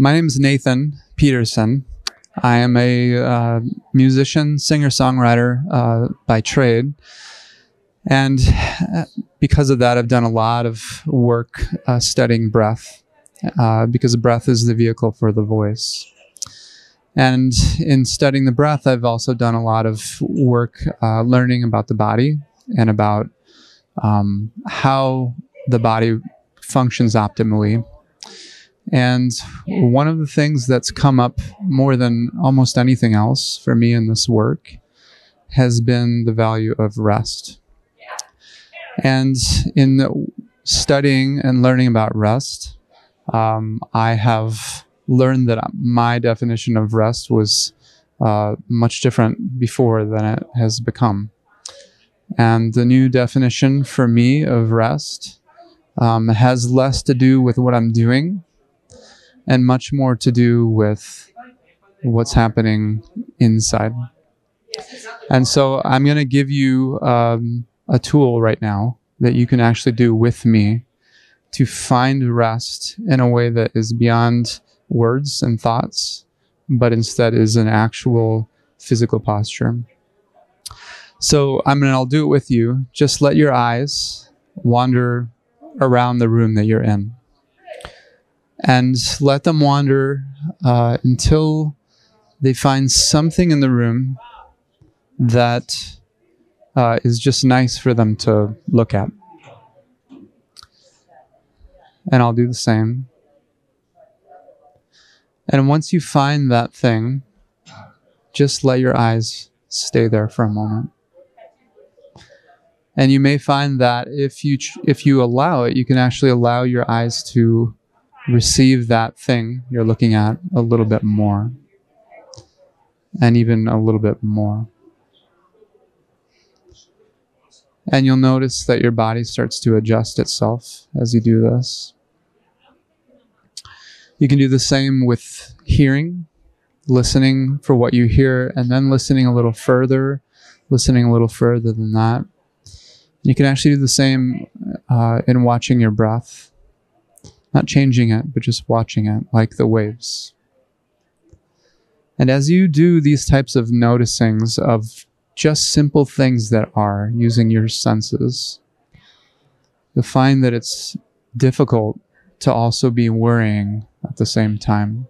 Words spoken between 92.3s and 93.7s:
they find something in the